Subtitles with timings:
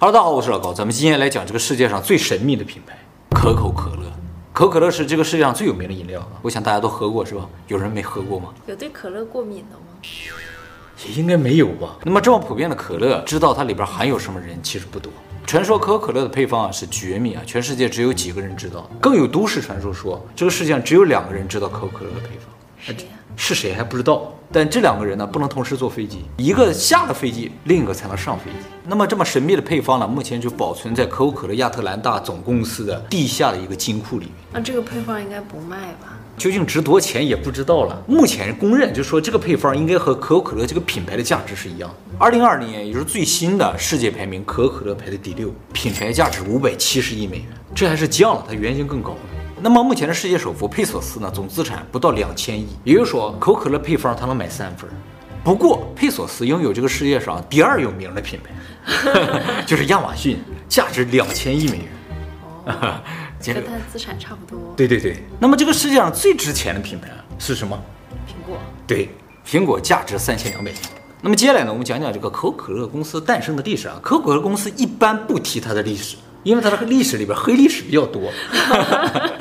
[0.00, 2.96] 哈喽，大家好，我是老高，咱们今天来讲这个世界上最神秘的品牌——
[3.34, 4.04] 可口可乐。
[4.52, 7.44] 可口可乐是这个世界上最有名的饮料，我想大家都喝过是吧？
[7.66, 8.54] 有人没喝过吗？
[8.66, 9.98] 有对可乐过敏的吗？
[11.04, 11.96] 也应该没有吧。
[12.04, 15.12] 那么这么普遍的可乐，知道它里边含有什么人其实不多。
[15.44, 18.88] 传说可口可乐的配方啊是绝密啊，全世界只有几个人知道。
[19.00, 23.17] 更有都市传说说，这个世界上只有两个人知道可口可乐的配方，谁呀？
[23.38, 24.34] 是谁还不知道。
[24.50, 28.56] 但这两个人呢，不能同时坐飞机，一个下了飞机，另一个才能上飞机。
[28.86, 34.34] 那么这么神秘的配方呢，目前就保存在可口可乐亚特兰大总公司的地下的一个金库里面。
[34.50, 36.18] 那这个配方应该不卖吧？
[36.38, 38.02] 究竟值多少钱也不知道了。
[38.06, 41.90] 目前公认就是说这个配方应该和可口可乐这个品牌的价值是一样。
[42.18, 49.14] 二零二零年，也就是最新的世界排名，可口可乐排在第六，品牌价值五百七十亿美元，这还是降了，它原先更高。
[49.60, 54.88] 那么目前的世界首富佩索斯呢，总资产不到两千亿，也就是说可口可乐配方他能买三份。
[55.44, 61.86] 不过佩索斯拥有这个世界上第二有名的品牌， 就是亚马逊，价值两千亿美元。
[62.66, 63.00] 哦
[63.40, 64.74] 跟他的资产差不多。
[64.76, 67.80] 对对对，那么这个世界上最值钱的品牌是什么？
[68.26, 68.58] 苹果。
[68.84, 69.08] 对，
[69.46, 70.74] 苹果价值三千两百亿。
[71.22, 73.98] 那么接下来呢，我们讲讲这个可口可乐公司诞生的历史啊。
[74.02, 78.30] 可口可乐公司一般不提它的历史，因为它的历史里边黑历史比较多。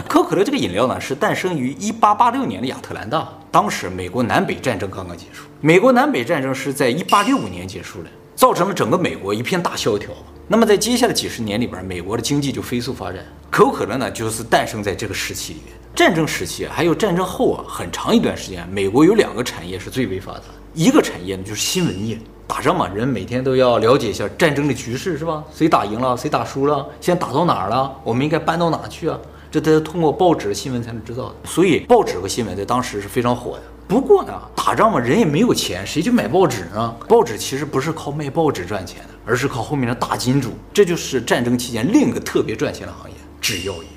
[0.07, 5.45] 可口可乐这个饮料呢，是诞生于一八八六年的亚特兰大，当时美国南北战争刚刚结束。
[5.61, 10.11] 美国南北战争是在一八六五年结束的，造成了整个美国一片大萧条。
[10.47, 13.21] 那么在接下来几十年里边，美国的经济就飞速发展。
[13.49, 15.73] 可口可乐呢，就是诞生在这个时期里面。
[15.95, 20.43] 战争时期还有战争后啊，很长一段时间，美国有两个产业是最为发达。
[20.73, 22.17] 一个产业呢，就是新闻业。
[22.47, 25.43] 打仗嘛，人每天都要了解一下战争的局势，是吧？
[25.53, 27.93] 谁打赢了，谁打输了，现在打到哪儿了？
[28.03, 29.19] 我们应该搬到哪去啊？
[29.51, 31.35] 这都要通过报纸新闻才能知道的。
[31.43, 33.63] 所以报纸和新闻在当时是非常火的。
[33.87, 36.95] 不过呢，打仗嘛，人也没有钱，谁去买报纸呢？
[37.07, 40.51] 报纸其实不是靠卖报纸赚钱的，而是靠后面的大金主。
[40.73, 43.89] 这就是战争期间另一个特别赚钱的行业——制药业。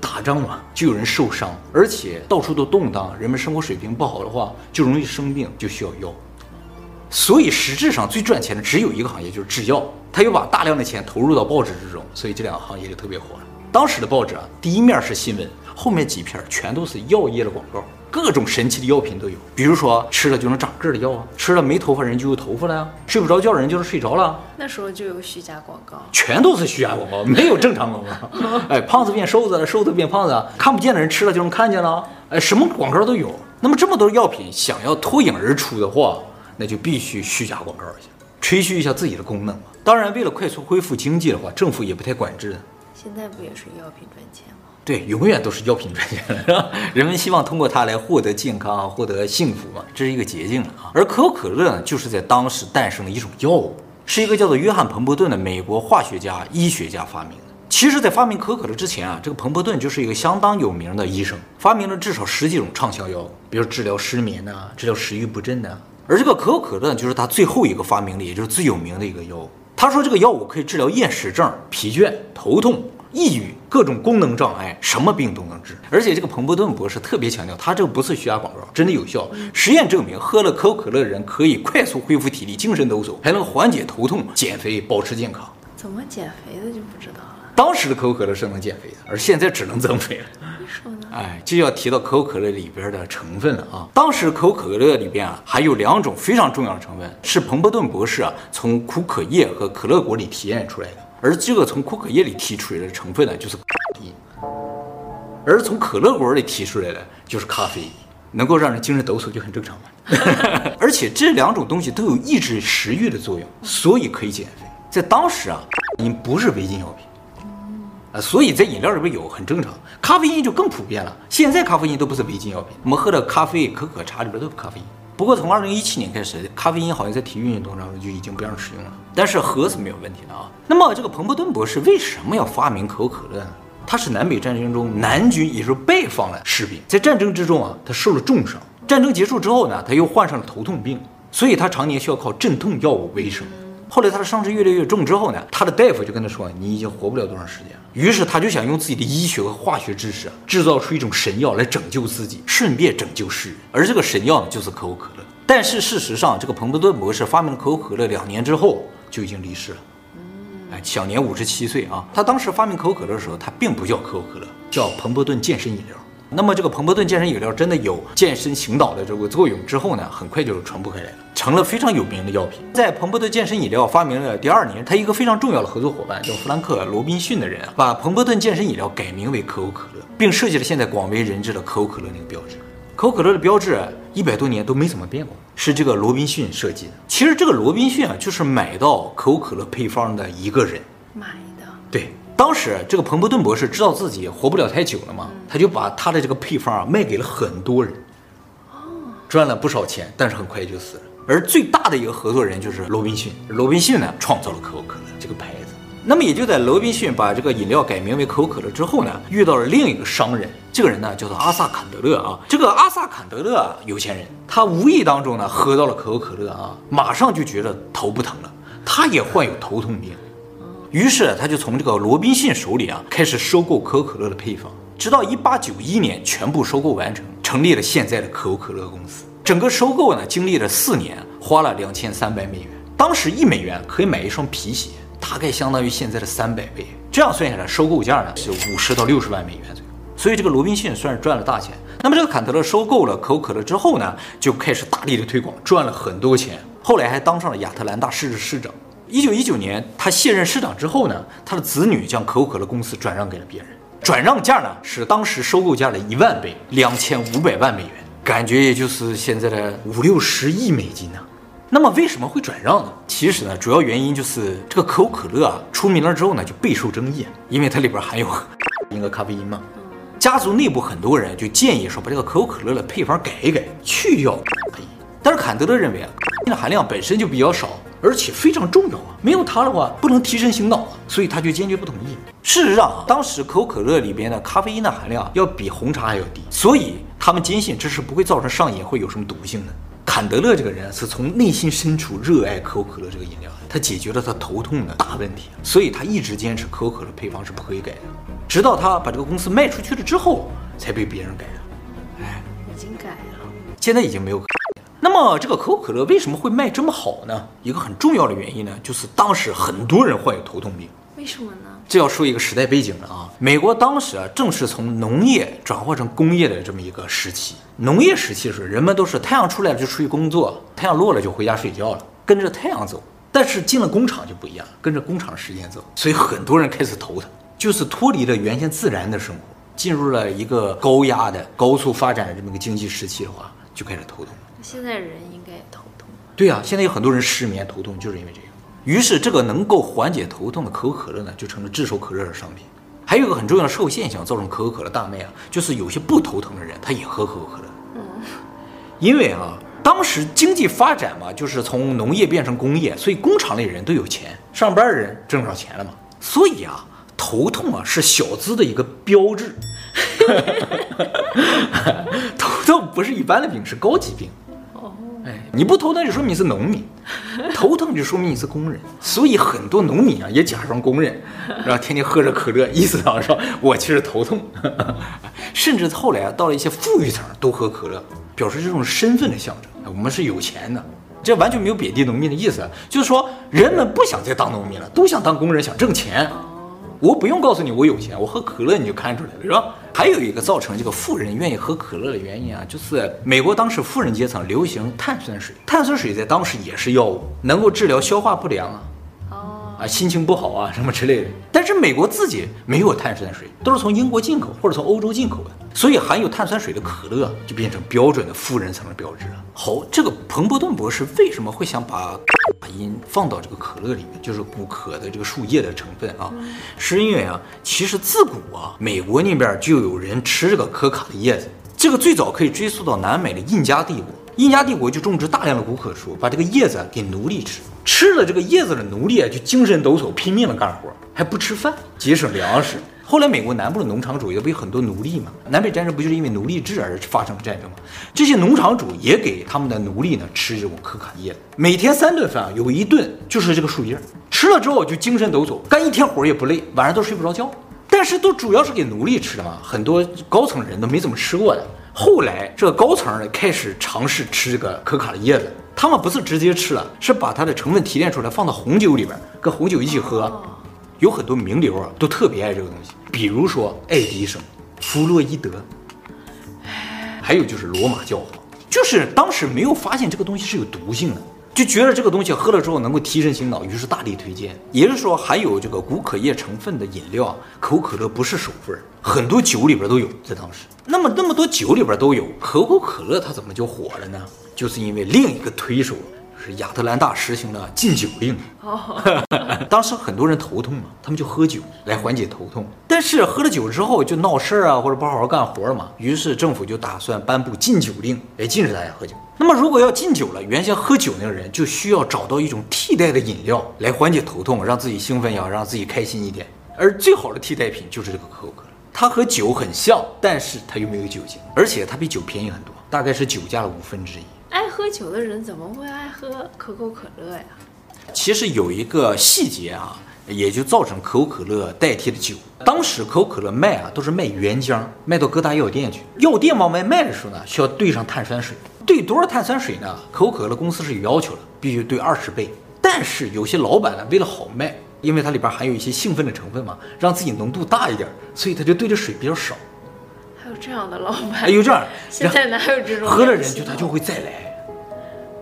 [0.00, 6.12] 打仗嘛，就有人受伤，而且到处都动荡，人们生活水平不好的话，就容易生病，就需要药。
[7.12, 9.84] 所以实质上最赚钱的只有一个行业，就是制药。
[10.10, 13.40] 他又把大量的钱投入到报纸之中，所以这两个行业就特别火了。
[13.70, 17.84] 当时的报纸啊，第一面是新闻，后面几篇全都是药业的广告。
[18.10, 24.38] 各种神奇的药品都有，比如说吃了就能长个儿的药啊，吃了没头发人就有头发了呀，睡不着觉的人就能睡着了。
[24.56, 28.60] 那时候就有虚假广告，全都是虚假广告，没有正常广告。
[28.68, 32.02] 哎，胖子变瘦子了，瘦子变胖子，看不见的人吃了就能看见了。
[32.30, 33.34] 哎，什么广告都有。
[33.60, 36.18] 那么这么多药品想要脱颖而出的话，
[36.56, 38.08] 那就必须虚假广告一下，
[38.40, 39.58] 吹嘘一下自己的功能。
[39.84, 42.56] 当然，为了快速恢复经济的话，政府也不太管制。
[42.94, 44.70] 现在不也是药品赚钱吗？
[44.84, 46.70] 对，永远都是药品赚钱了，是吧？
[46.94, 50.90] 人们希望通过它来获得健康、获得幸福嘛，这是一个捷径了啊。
[50.94, 53.76] 而可口可乐呢，就是在当时诞生的一种药物，
[54.06, 57.44] 是一个叫做约翰·彭伯顿的美国化学家、医学家发明的。
[57.68, 65.70] 其实，在发明可口可乐之前啊，这个彭伯顿就是一个相当有名的医生，发明了至少十几种畅销药物，比如治疗失眠呐、治疗食欲不振呐。
[66.06, 69.50] 而这个可口可乐就是他最后一个发明的，也就是最有名的一个药物。
[69.76, 72.82] 他说，这个药物可以治疗厌食症、疲倦、头痛。
[73.14, 75.76] 抑郁，各种功能障碍，什么病都能治。
[75.90, 79.30] 而且这个彭伯顿博士特别强调，他这个不是虚假广告，真的有效。
[79.52, 85.46] 实验证明，喝了可口可乐的人可以快速恢复体力，精神抖擞，还能缓解头痛、减肥、保持健康。
[85.76, 87.36] 怎么减肥的就不知道了。
[87.54, 90.24] 当时的可口可乐是能减肥的，而现在只能增肥了。
[91.12, 91.28] 你说呢？
[91.28, 93.88] 哎，就要提到可口可乐里边的成分了啊。
[93.92, 100.96] 当时可口可乐里边啊，还有两种非常重要的成分，是彭伯顿博士啊从苦可叶和可乐果里提炼出来的。
[101.20, 103.62] 而这个从苦可叶里提出来的成分呢，就是咖
[104.00, 104.06] 啡；
[105.46, 107.82] 而从可乐果里提出来的就是咖啡，
[108.30, 109.82] 能够让人精神抖擞就很正常嘛。
[110.80, 114.66] 而且这两种东西都有抑制食欲的作用，所以可以减肥。
[114.90, 117.06] 在当时啊，咖啡因不是违禁药品
[118.12, 119.72] 啊，所以在饮料里边有很正常。
[120.00, 124.84] 咖啡因就更普遍了，现在咖啡因都不是违禁药品，我们喝的咖啡、可可茶里边都有咖啡因。
[125.16, 128.92] 不过从二零一七年开始，咖啡因好像在体育运动当中就已经不让使用了。
[129.14, 130.50] 但是喝是没有问题的啊。
[130.66, 133.50] 那么这个彭伯顿博士为什么要发明可口可乐呢？
[133.86, 138.60] 他是南北战争中南军也就是北方的士兵，在战争之中啊，他受了重伤。
[138.86, 141.00] 战争结束之后呢，他又患上了头痛病，
[141.30, 143.46] 所以他常年需要靠镇痛药物为生。
[143.94, 153.58] 后来他的伤势越来越重之后呢，他的大夫就跟他说：“你已经活不了多长时间了。”于是他就想用自己的医学和化学知识啊，制造出一种神药来拯救自己，顺便拯救世人。
[153.70, 155.24] 而这个神药呢，就是可口可乐。
[155.46, 159.78] 但是事实上，这个彭伯顿博士发明了可口可乐两年之后就已经离世了，
[160.72, 162.02] 哎，享年五十七岁啊。
[162.14, 166.01] 他当时发明可口可乐的时候，他并不叫可口可乐，叫彭伯顿健身饮料。
[166.34, 172.60] 那么这个彭伯顿健身饮料真的有健身醒脑的这个作用之后呢，很快就传播开来了，成了非常有名的药品。
[172.72, 182.56] 在彭伯顿健身饮料发明的第二年，他一个非常重要的合作伙伴叫弗兰克·罗宾逊的人啊，把彭伯顿健身饮料改名为可口可乐，并设计了现在广为人知的可口可乐那个标志。
[182.96, 183.78] 可口可乐的标志
[184.14, 186.92] 一百多年都没怎么变过，是这个罗宾逊设计的。
[187.08, 190.80] 其实这个罗宾逊啊，就是买到可口可乐配方的一个人
[191.12, 191.26] 买
[191.60, 191.66] 的。
[191.90, 192.12] 对。
[192.36, 197.92] 当时这个彭伯顿博士知道自己活不了太久了嘛，他就把他的这个配方啊卖给了很多人，
[199.28, 201.02] 赚了不少钱，但是很快就死了。
[201.28, 205.74] 而最大的一个合作人就是罗宾逊，罗宾逊呢创造了可口可乐这个牌子。
[206.04, 212.36] 那么也就在罗宾逊把这个饮料改名为可口可乐之后呢，遇到了另一个商人，这个人呢叫做阿萨坎德勒啊。
[212.48, 218.52] 这个阿萨坎德勒啊，有钱人，他无意当中呢喝到了可口可乐啊，马上就觉得头不疼了，
[218.84, 220.16] 他也患有头痛病。
[220.92, 229.24] 于是他就从这个罗宾逊手里啊开始收购可口可乐的配方，直到一八九一年全部收购完成，成立了现在的可口可乐公司。
[229.42, 232.68] 整个收购呢经历了四年，花了两千三百美元。
[232.94, 236.86] 当时一美元可以买一双皮鞋，大概相当于现在的三百倍。
[237.10, 239.90] 这样算下来，收购价呢是五十到六十万美元左右。
[240.14, 241.72] 所以这个罗宾逊算是赚了大钱。
[242.02, 246.58] 那么这个坎德勒收购了可口可乐之后呢，就开始大力的推广，赚了很多钱。
[246.82, 248.70] 后来还当上了亚特兰大市的市长。
[249.12, 253.68] 一九一九年，他卸任市长之后呢，他的子女将可口可乐公司转让给了别人，
[254.00, 257.90] 转让价呢是当时收购价的一万倍，两千五百万美元，
[258.24, 261.18] 感觉也就是现在的五六十亿美金呢。
[261.68, 262.90] 那么为什么会转让呢？
[263.06, 268.26] 其实呢，主要原因就是这个可口可乐啊出名了之后呢，就备受争议，因为它里边含有
[268.88, 269.60] 一个咖啡因嘛。
[270.18, 274.88] 家族内部很多人就建议说，把这个可口可乐的配方改一改，去掉咖啡因。
[275.22, 277.78] 但是坎德勒认为啊，咖啡因的含量本身就比较少。
[278.02, 282.16] 而且非常重要啊，没有它的话不能提神醒脑啊，所以他就坚决不同意。
[282.42, 289.72] 事实上啊，当时可口可乐里边的咖啡因的含量要比红茶还要低，所以他们坚信这是不会造成上瘾，会有什么毒性的。
[290.04, 297.98] 坎德勒这个人是从内心深处热爱可口可乐这个饮料，他解决了他头痛的大问题，所以他一直坚持可口可乐配方是不可以改的，
[298.48, 302.24] 直到他把这个公司卖出去了之后，才被别人改的。
[302.24, 302.42] 哎，
[302.74, 303.38] 已经改了，
[303.80, 304.42] 现在已经没有。
[305.04, 307.48] 那么这个可口可乐为什么会卖这么好呢？
[307.64, 310.88] 一个很重要的原因呢，就是当时很多人患有头痛病。
[311.16, 311.70] 为什么呢？
[311.88, 313.28] 这要说一个时代背景了啊。
[313.40, 317.56] 美国当时啊，正是从农业转化成工业的这么一个时期。
[317.78, 323.02] 农业时期是人们都是太阳出来了就出去工作，太阳落了就回家睡觉了，跟着太阳走。
[323.32, 327.28] 但是进了工厂就不一样，跟着工厂时间走，所以很多人开始头疼，
[327.58, 329.40] 就是脱离了原先自然的生活，
[329.74, 334.32] 进入了一个高压的、高速发展的这么一个经济时期的话，就开始头痛。
[334.62, 336.08] 现在人应该也头痛。
[336.36, 338.46] 对啊，现在有很多人失眠头痛，就是因为这个。
[338.84, 342.64] 于是，这个能够缓解头痛的可口可乐呢，就成了炙手可热的商品。
[343.04, 347.64] 还有一个很重要的社会现象，造成可口可乐大卖啊，就是有些不头疼的人，他也喝可口可乐。
[347.96, 348.00] 嗯。
[348.98, 355.90] 因为啊，当时经济发展嘛，就是从农业变成工业，所以工厂里人都有钱，上班的人挣上钱了嘛。
[356.20, 356.84] 所以啊，
[357.16, 359.54] 头痛啊是小资的一个标志。
[362.38, 364.30] 头痛不是一般的病，是高级病。
[365.24, 366.84] 哎，你不头疼就说明你是农民，
[367.54, 371.20] 头疼就说明你是工人，所以很多农民啊也假装工人，
[371.64, 374.40] 然后天天喝着可乐，意思上说我其实头痛，
[375.54, 378.02] 甚至后来啊到了一些富裕层都喝可乐，
[378.34, 380.84] 表示这种身份的象征，我们是有钱的，
[381.22, 386.28] 这完全没有贬低农民的意思，就是说人们不想再当农民了，都想当工人，想挣钱。
[387.02, 389.74] 我不用告诉你我有钱，我喝可乐你就看出来了，是吧？
[389.92, 398.68] 还有一个造成这个富人愿意喝可乐的原因啊，就是美国当时富人阶层流行碳酸水，碳酸水在当时也是药物，能够治疗消化不良
[399.30, 401.28] 啊，啊心情不好啊什么之类的。
[401.50, 409.44] 但是美国自己没有碳酸水，都是从英国进口或者从欧洲进口的，所以含有碳酸水的可乐就变成标准的富人层的标志了。
[409.52, 412.16] 好，这个彭伯顿博士为什么会想把
[412.62, 416.32] 咖啡因放到这个可乐里面，就是古可的这个树叶的成分啊，
[416.78, 421.48] 是因为啊，其实自古啊，美国那边就有人吃这个可卡的叶子。
[421.76, 424.04] 这个最早可以追溯到南美的印加帝国，
[424.36, 432.76] 印加帝国就种植大量的古可树，把这个叶子给奴隶吃，吃了这个叶子的奴隶啊，就精神抖擞，拼命的干活，还不吃饭，节省粮食。
[433.04, 435.30] 后来美国南部的农场主也不有很多奴隶嘛？
[435.50, 437.76] 南北战争不就是因为奴隶制而发生战争吗？
[438.14, 443.98] 这些农场主也给他们的奴隶呢吃这种可卡叶，每天三顿饭，有一顿就是这个树叶，
[444.30, 447.50] 吃了之后就精神抖擞，干一天活也不累，晚上都睡不着觉。
[447.88, 451.66] 但是都主要是给奴隶吃的嘛，很多高层人都没怎么吃过的。
[451.92, 460.42] 后来这个高层呢开始尝试吃这个可卡的叶子，他们不是直接吃了，是把它的成分提炼出来放到红酒里边，跟红酒一起喝。
[461.02, 464.40] 有很多名流啊，都特别爱这个东西，比如说爱迪生、
[464.80, 465.50] 弗洛伊德，
[467.20, 468.28] 还有就是罗马教皇，
[468.70, 471.20] 就是当时没有发现这个东西是有毒性的，
[471.52, 474.56] 就觉得这个东西喝了之后能够提神醒脑，于是大力推荐。
[474.70, 480.06] 也就是说，还有这个古可叶成分的饮料，可口可乐不是首份，很多酒里边都有。
[480.22, 484.24] 在当时，那么那么多酒里边都有，可口可乐它怎么就火了呢？
[484.54, 485.96] 就是因为另一个推手。
[486.44, 488.36] 是亚特兰大实行了禁酒令。
[488.60, 489.00] 哦，
[489.70, 492.66] 当时很多人头痛嘛，他们就喝酒来缓解头痛。
[492.88, 495.90] 但是喝了酒之后就闹事儿啊，或者不好好干活嘛。
[495.98, 499.14] 于是政府就打算颁布禁酒令，来禁止大家喝酒。
[499.38, 506.46] 那么如果要禁酒了，原先喝酒那个人就需要找到一种替代的饮料来缓解头痛，让自己兴奋呀，让自己开心一点。
[506.76, 514.22] 而最好的替代品就是这个可口可乐，它和酒很像，但是它又没有酒精，而且它比酒便宜很多，大概是酒价的五分之一。
[514.52, 517.44] 爱喝酒的人怎么会爱喝可口可乐呀？
[518.12, 519.96] 其实有一个细节啊，
[520.28, 522.36] 也就造成可口可乐代替的酒。
[522.62, 526.02] 当时可口可乐卖啊，都是卖原浆，卖到各大药店去。
[526.18, 528.54] 药店往外卖的时候呢，需要兑上碳酸水，
[528.84, 529.98] 兑多少碳酸水呢？
[530.12, 532.50] 可口可乐公司是有要求的，必须兑二十倍。
[532.82, 539.56] 但是有些老板呢，为了好卖，因为它里边含有一些兴奋的成分嘛，让自己浓度大一点，所以他就兑的水比较少。
[540.64, 541.32] 这样的老板？
[541.32, 541.84] 还有这样？
[542.08, 543.08] 现在哪有这种？
[543.08, 544.56] 喝了人就他就会再来。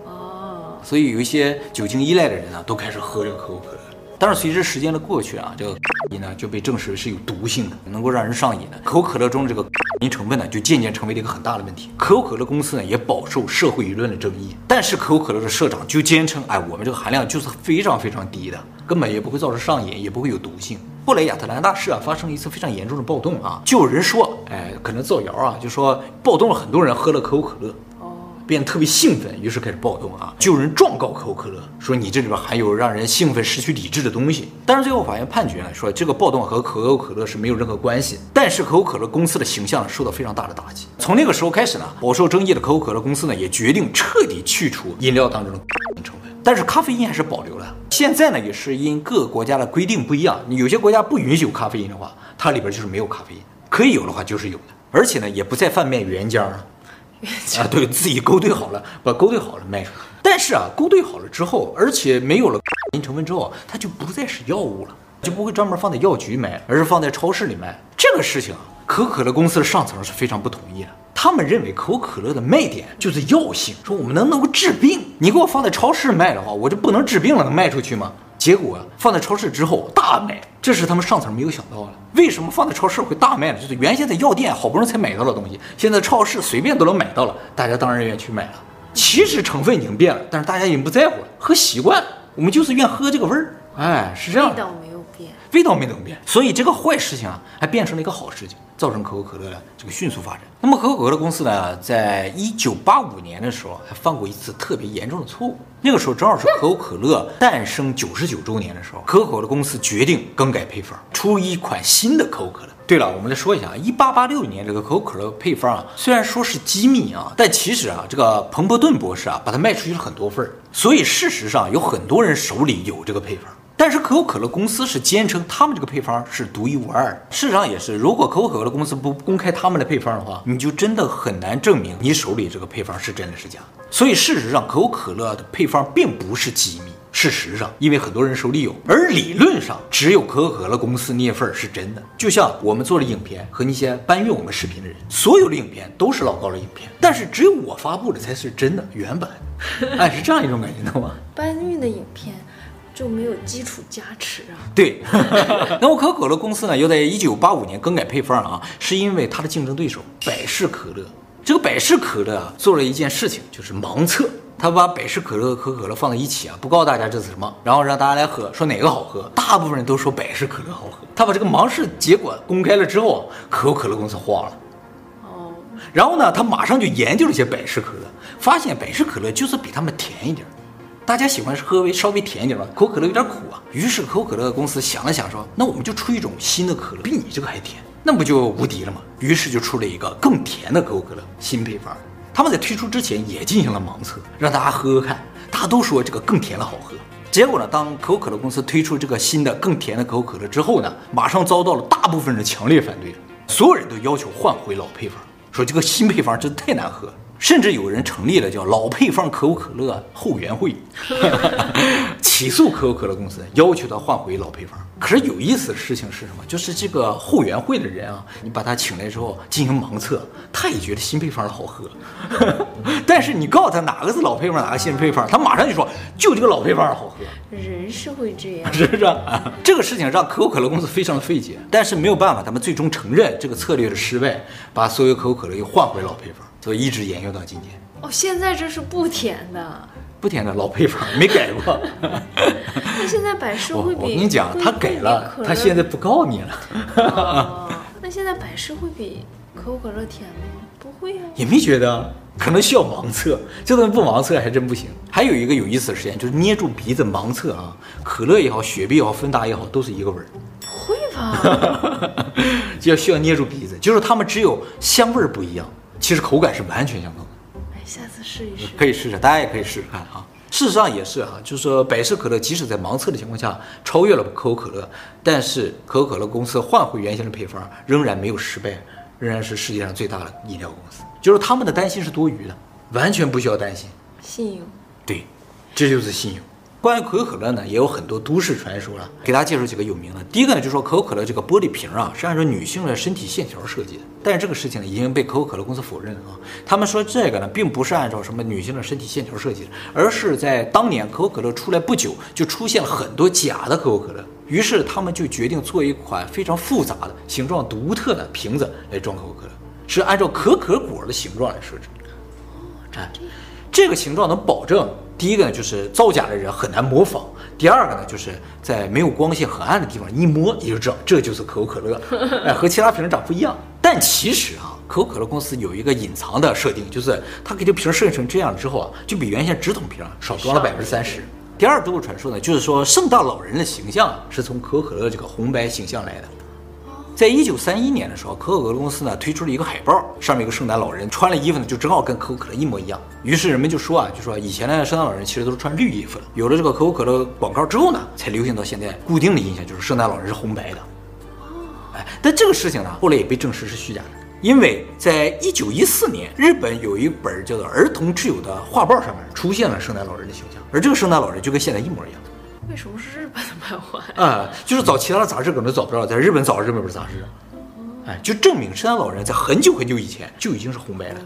[0.05, 3.77] 哦所以有一些酒精依赖的人呢，都开始喝这个可口可乐。
[4.23, 8.77] 但是随着时间的过去啊，这个咖啡因呢就被证实是有毒性的，能够让人上瘾的。
[8.83, 11.89] 可口可乐中这个咖啡因成分呢，就渐渐成为了一个很大的问题。
[11.97, 14.55] 可口可乐公司呢也饱受社会舆论的争议。
[14.67, 20.77] 但是可口可乐的社长就坚称，哎，我们这个含量就是非常非常低的，根本也不会造成上瘾，也不会有毒性。
[21.03, 27.73] 后来亚特兰大市啊发生了一次非常严重的暴动啊，就有人说，哎，可能造谣啊，就说暴动了很多人喝了可口可乐。
[28.45, 30.33] 变得特别兴奋，于是开始暴动啊！
[30.37, 34.49] 就有人状告可口可乐，说你这里边含有让人兴奋、失去理智的东西。
[34.65, 38.19] 但是最后法院判决呢，说这个暴动和可口可乐是没有任何关系。
[38.33, 40.87] 但是可口可乐公司的形象受到非常大的打击。
[40.97, 45.59] 从那个时候开始呢，饱受争议的可口可乐公司呢，也决定彻底去除饮料当中的
[46.03, 46.31] 成分。
[46.43, 47.75] 但是咖啡因还是保留了。
[47.91, 54.63] 现在呢，也是因各个国家的规定不一样，有些国家不允许有咖啡因的话，它里边就是没有咖啡因；可以有的话，就是有的。
[54.91, 56.65] 而且呢，也不再贩卖原浆了。
[57.57, 59.97] 啊，对自己勾兑好了，把勾兑好了卖出去。
[60.23, 67.79] 但是啊，勾兑好了之后，而且没有了咖啡因成分之后，它就不再是药物了，就不会专门放在药局卖，而是放在超市里卖。
[67.97, 70.89] 这个事情啊，可口可乐公司的上层是非常不同意的。
[71.13, 75.01] 他们认为可口可乐的卖点就是药性，说我们能能够治病。
[75.19, 78.11] 你给我放在超市卖的话，我就不能治病了，能卖出去吗？
[78.37, 81.89] 结果，放在超市之后大卖，这是他们上层没有想到的。
[82.13, 83.59] 为什么放在超市会大卖呢？
[83.59, 88.53] 就是原先在药店好不容易才买到的东西，现在超市随便都能买到了，大家当然愿意去买了。
[88.93, 93.55] 其实成分已经变了，但是大家已经不在乎了，喝习惯了，我们就是愿喝这个味儿。
[93.77, 94.49] 哎，是这样。
[94.49, 94.90] 味道没
[95.51, 100.41] 味道没怎么变，所以这个坏事情啊，还变成了一个好事情，造成可口可乐的这个迅速发展。
[100.61, 105.57] 那么可口可乐公司呢，在一九八五年的时候，还犯过一次特别严重的错误。
[105.81, 112.69] 那个时候正好是可口可乐诞生九十九周年的时候，可口可乐公司决定更改配方，出一款新的可口可乐。
[112.87, 123.45] 对了，我们再说一下啊，一八八六年这个可口可乐配方啊，虽然说是机密啊，但其实啊，这个彭伯顿博士啊，把它卖出去了很多份儿，所以事实上有很多人手里有这个配方。
[123.81, 127.25] 但是可口可乐公司是坚称他们这个配方是独一无二的。
[127.31, 133.59] 事实上也是，如果可口可乐公司不公开他们的配方的话，你就真的很难证明你手里这个配方是真的是假。
[133.89, 136.91] 所以事实上，可口可乐的配方并不是机密。
[137.11, 142.03] 事实上，因为很多人手里有，而理论上只有可口可乐公司那份是真的。
[142.15, 149.27] 就像我们做的影片和那些搬运我们视频的人，所有的影片都是老高的影片，但是只有我发布的才是真的原版。
[149.97, 151.15] 哎，是这样一种感觉，懂吗？
[151.33, 152.35] 搬运的影片。
[153.01, 154.53] 就没有基础加持啊？
[154.75, 155.01] 对，
[155.81, 161.03] 那么可口可乐公司呢，又在一九八五年更改配方啊，是因为它的竞争对手百事可乐。
[161.43, 170.99] 这个百事可乐啊，做了一件事情，就是盲测，他把百事可乐和可口可乐放在一起啊，不告诉大家这是什么，然后让大家来喝，说哪个好喝，大部分人都说百事可乐好喝。
[171.15, 174.57] 他把这个盲试结果公开了之后，可口可乐公司慌了。
[175.23, 175.51] 哦，
[175.91, 178.05] 然后呢，他马上就研究了一些百事可乐，
[178.37, 180.45] 发现百事可乐就是比他们甜一点。
[181.11, 183.61] 大家喜欢喝微稍微甜一点吧，可口可乐有点苦啊。
[183.73, 189.01] 于是可口可乐公司想了想说，那我们就出一种新的可乐，比你这个还甜，那不就无敌了吗？
[189.19, 191.93] 于是就出了一个更甜的可口可乐新配方。
[192.33, 196.95] 他们在推出之前也进行了盲测，让大家喝喝看，大家都说这个更甜的好喝。
[197.29, 203.13] 结果呢，当可口可乐公司推出这个新的更甜的可口可乐之后呢，马上遭到了大部分人的强烈反对，
[203.47, 205.17] 所有人都要求换回老配方，
[205.51, 207.13] 说这个新配方真的太难喝。
[207.41, 210.75] 甚至有人成立了叫老配方可口可乐后援会，
[212.21, 214.79] 起诉可口可乐公司，要求他换回老配方。
[214.99, 216.45] 可是有意思的事情是什么？
[216.47, 220.21] 就是这个后援会的人啊，你把他请来之后进行盲测，
[220.53, 221.89] 他也觉得新配方好喝，
[223.07, 227.15] 但是你告诉他哪个是老配方，哪个新配方，他马上就说就这个老配方好喝。
[227.49, 229.51] 人是会这样，是 不是啊？
[229.63, 234.39] 这个事情让可口可乐公司非常的费解，但是没有办法，他们最终承认这个策略的失败，
[234.75, 237.71] 把所有可口可乐又换回老配方，所以一直沿用到今天。
[238.01, 239.89] 哦，现在这是不甜的，
[240.19, 241.79] 不甜的老配方没改过。
[242.01, 246.59] 那现在百事会比我跟你讲，他改了，他现在不告你了。
[246.95, 247.69] 哦，
[248.01, 249.25] 那现在百事会比
[249.55, 250.61] 可口可乐甜吗？
[250.79, 254.87] 不会啊，也没觉得，可能需要盲测，这东西不盲测还真不行。
[255.11, 260.25] 还有一个有意思的实验，就是捏住鼻子盲测啊，可乐也好，雪碧也好，芬达也好，都是一个味儿。
[260.59, 262.25] 不会吧？
[262.81, 265.69] 就要需要捏住鼻子，就是他们只有香味儿不一样，
[266.01, 267.29] 其实口感是完全相同的。
[267.75, 270.27] 哎，下次试一试，可以试试，大家也可以试试看啊。
[270.49, 274.89] 事实上也是哈，就是说百事可乐即使在盲测的情况下超越了可口可乐，
[275.23, 278.77] 但是可口可乐公司换回原先的配方，仍然没有失败。
[279.19, 282.57] 仍然是世界上最大的饮料公司，就是他们的担心是多余的，
[282.93, 283.87] 完全不需要担心。
[284.19, 284.65] 信用，
[285.05, 285.27] 对，
[285.75, 286.43] 这就是信用。
[286.81, 290.23] 关于可口可乐呢，也有很多都市传说了，给大家介绍几个有名的。
[290.31, 296.33] 第一个呢，就是说可口可乐这个玻璃瓶啊，是按照女性的身体线条设计的，但是这个事情呢，已经被可口可乐公司否认了啊。
[296.65, 304.25] 他们说这个呢，并不是按照什么女性的身体线条设计的，而是在当年可口可乐出来不久，就出现了很多假的可口可乐。
[304.47, 309.51] 于是他们就决定做一款非常复杂的、形状独特的瓶子来装可口可乐，
[309.85, 311.87] 是按照可可果的形状来设置。
[312.55, 312.99] 哦，这
[313.71, 314.89] 这个形状能保证，
[315.21, 317.21] 第一个呢就是造假的人很难模仿；
[317.55, 322.01] 第二个呢就是在没有光线、很暗的地方一摸你就知道这就是可口可乐，
[322.43, 323.55] 哎，和其他瓶长不一样。
[323.79, 331.23] 但其实啊，可口可乐公司有一个隐藏的设定，就是它给这瓶设计成这样之后啊，就比原先直筒瓶少装了百分之三十。
[331.55, 336.27] 第二都市传说呢，就是说圣诞老人的形象是从可口可乐这个红白形象来的。
[337.15, 342.99] 在一九三一年的时候，可口可乐公司呢推出了一个海报，上面有个圣诞老人穿了衣服呢，就正好跟可口可乐一模一样。
[343.21, 346.25] 于是人们就说啊，就说以前的圣诞老人其实都是穿绿衣服的。
[346.33, 350.77] 有了这个可口可乐广告之后呢，才流行到现在固定的印象就是圣诞老人是红白的。
[351.41, 351.45] 哦
[351.95, 354.07] 哎，但这个事情呢，后来也被证实是虚假的。
[354.41, 362.19] 因为在一九一四年，日本有一本叫做《儿童之友》的画报上面出现了圣诞老人的形象，而这个圣诞老人就跟现在一模一样。
[362.71, 364.49] 为什么是日本的漫画啊、呃？
[364.65, 367.25] 就是找其他的杂志可能找不到，在日本找日本本杂志。
[368.05, 371.21] 哎，就证明圣诞老人在很久很久以前就已经是红白的。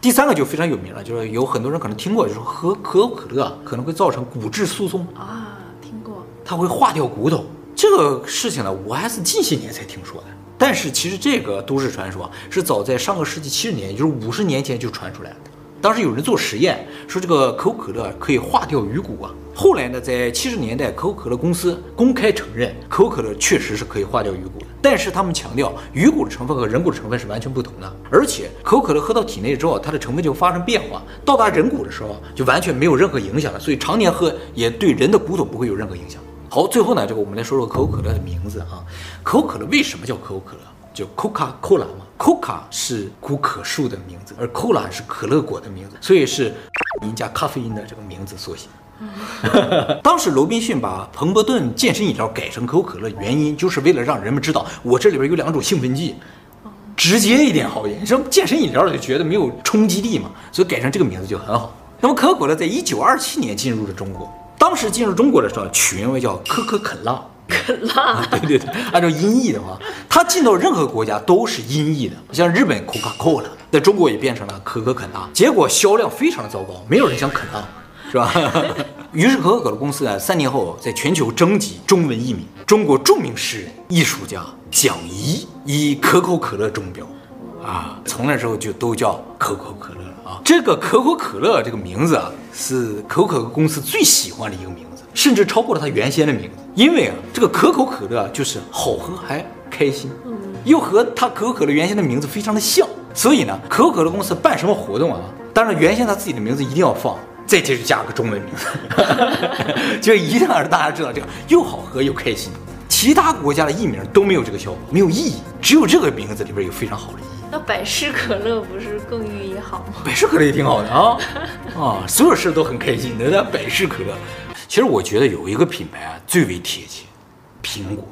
[0.00, 6.24] 第三个就非常有名了，就是有很多人可能听过，就是喝可口可乐可能会造成骨质疏松啊，听过。
[6.44, 10.28] 它会化掉骨头，这个事情呢，我还是近些年才听说的。
[10.56, 15.36] 但是其实这个都市传说是早在上个世纪七十年，也就是五十年前就传出来了。
[15.84, 19.30] 当时有人做实验，说这个可口可乐可以化掉鱼骨啊。
[19.54, 24.66] 后来呢，在七十年代，可口可乐公司公开承认可口可乐确实是可以化掉鱼骨的。
[24.80, 33.60] 但是他们强调，鱼骨的成分和人骨的成分是完全不同的，而且可口可乐喝到体内之后，它的成分就发生变化，到达人骨的时候就完全没有任何影响了。
[33.60, 36.18] 所以常年喝也对人的骨头不会有任何影响。
[36.48, 38.82] 好，最后呢，这个我们来说说可口可乐的名字啊。
[39.22, 40.60] 可口可乐为什么叫可口可乐？
[40.94, 46.54] 就 Coca-Cola 嘛，Coca 是古可树的名字，而 Cola 是可乐果的名字，所以是
[47.02, 48.68] 音加咖啡因的这个名字缩写。
[50.04, 56.14] 当时罗宾逊把彭伯顿健身饮料改成可口可乐，原因就是为了让人们知道我这里边有两种兴奋剂，
[56.96, 58.00] 直接一点好一点。
[58.00, 61.74] 你说健身饮料就觉得没有冲击力嘛，所以改成这个名字就很好。
[62.00, 64.32] 那么可口可乐在一九二七年进入了中国。
[64.56, 69.78] 当时进入中国的时候，取名为叫可可肯辣，肯辣，对对对，按照音译的话，
[70.08, 77.66] 它进到任何国家都是音译的，像日本 Coca-Cola，在中国也变成了可可肯辣，结果销量非常的糟糕，没有人想肯辣，
[78.10, 78.32] 是吧？
[79.12, 87.06] 于是可口可乐公司呢，三年后在全球征集中文译名，中国著名诗人、艺术家蒋怡以可口可乐中标，
[87.62, 90.10] 啊，从那时候就都叫可口可乐了。
[90.24, 96.63] 啊，这个可口可乐这个名字啊，是可口可乐公司最喜欢的一个名字，甚至超过了它原先的名字。
[96.74, 100.10] 因为啊，这个可口可乐就是好喝还开心，
[100.64, 105.20] 又和它可口可乐原先的名字非常的像，所以呢，可口可乐公司办什么活动啊，
[105.52, 108.66] 当然原先它自己的名字一定要放，再接着加个中文名字，
[110.02, 112.52] 就一定要让大家知道这个又好喝又开心。
[112.88, 117.44] 其他国家的译名都没有这个效果，没有意义，只有这个名字里边有非常好的意义。
[117.52, 120.02] 那百事可乐不是更寓意好吗？
[120.04, 121.16] 百事可乐也挺好的啊，
[121.76, 123.26] 啊，所有事都很开心的。
[123.30, 124.14] 那百事可乐，
[124.66, 127.04] 其实我觉得有一个品牌啊最为贴切，
[127.62, 128.04] 苹果。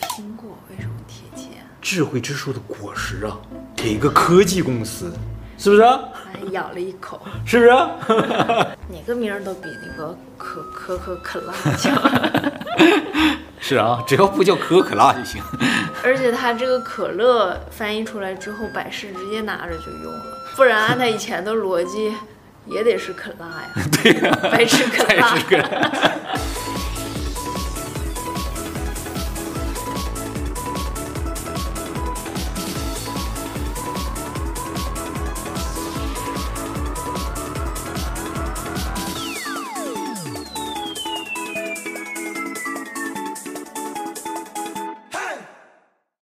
[0.00, 1.48] 苹果为什么贴切？
[1.80, 3.38] 智慧之树的果实啊，
[3.76, 5.12] 给一个科技公司，
[5.56, 5.82] 是不是？
[5.82, 7.70] 还咬了一口，是不是？
[8.88, 11.94] 哪个名儿都比那个可可可可辣强。
[13.60, 15.42] 是啊，只要不叫可可可辣就行。
[16.04, 22.12] 而且它这个可乐翻译出来之后，百事直接拿着就用了，不然按它以前的逻辑，
[22.66, 23.70] 也得是可辣呀。
[24.02, 25.30] 对呀、啊，百事可辣。
[25.32, 25.90] 百事可辣